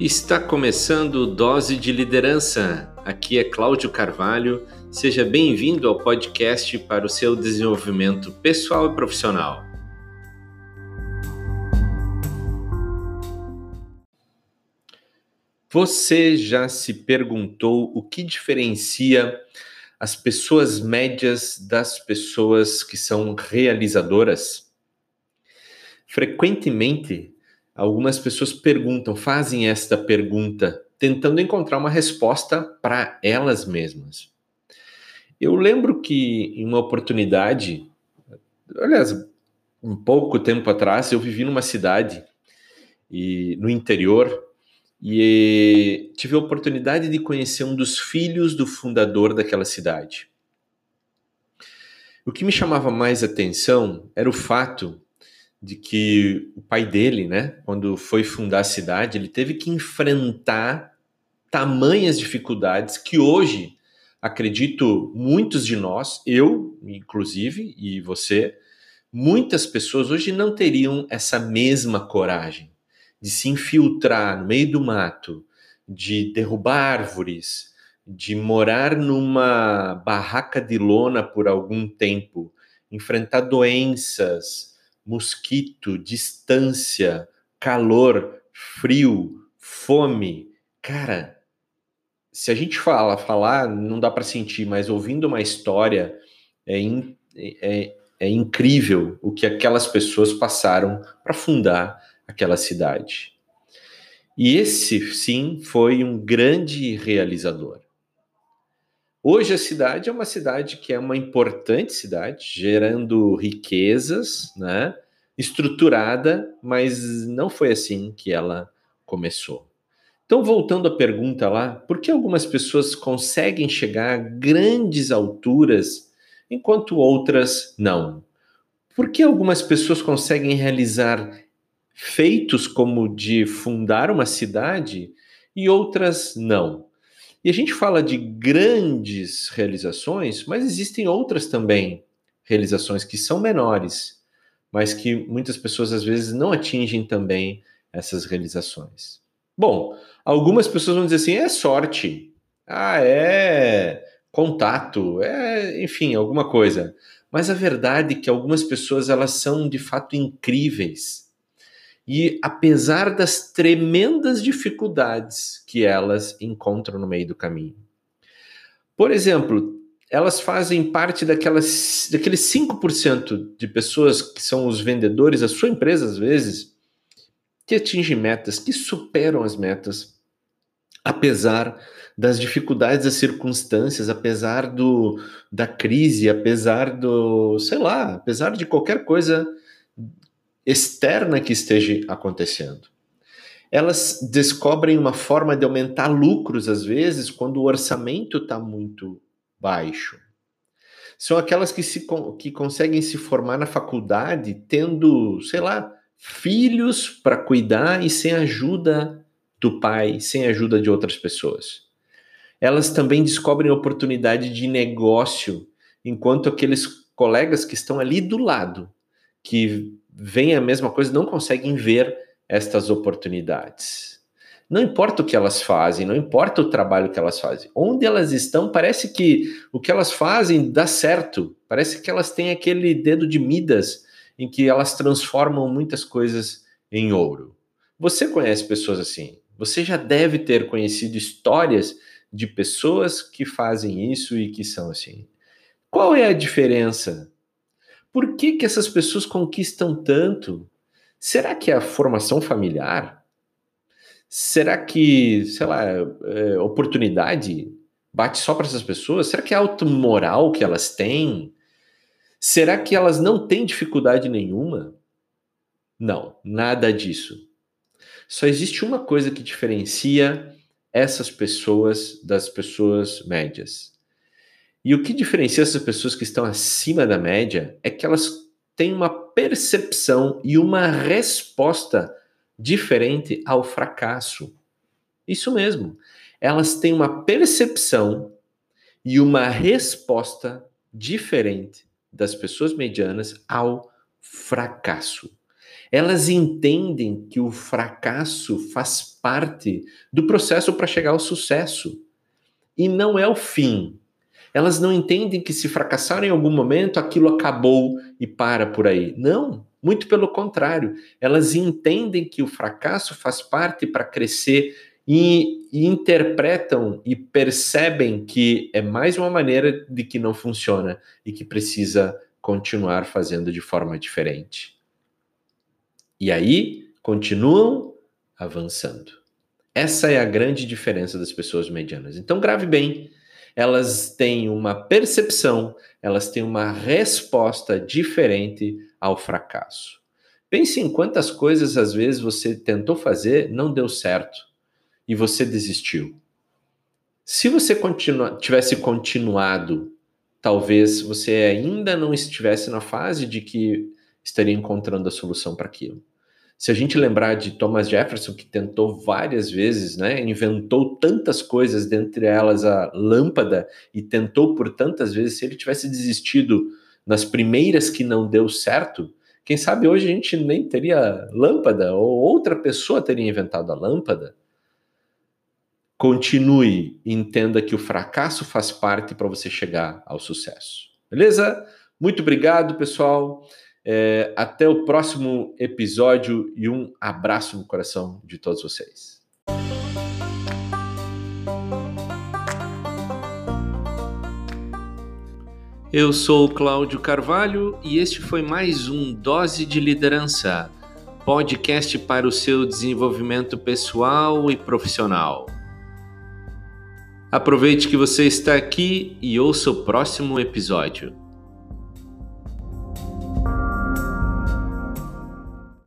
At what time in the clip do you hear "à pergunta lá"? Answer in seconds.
120.88-121.74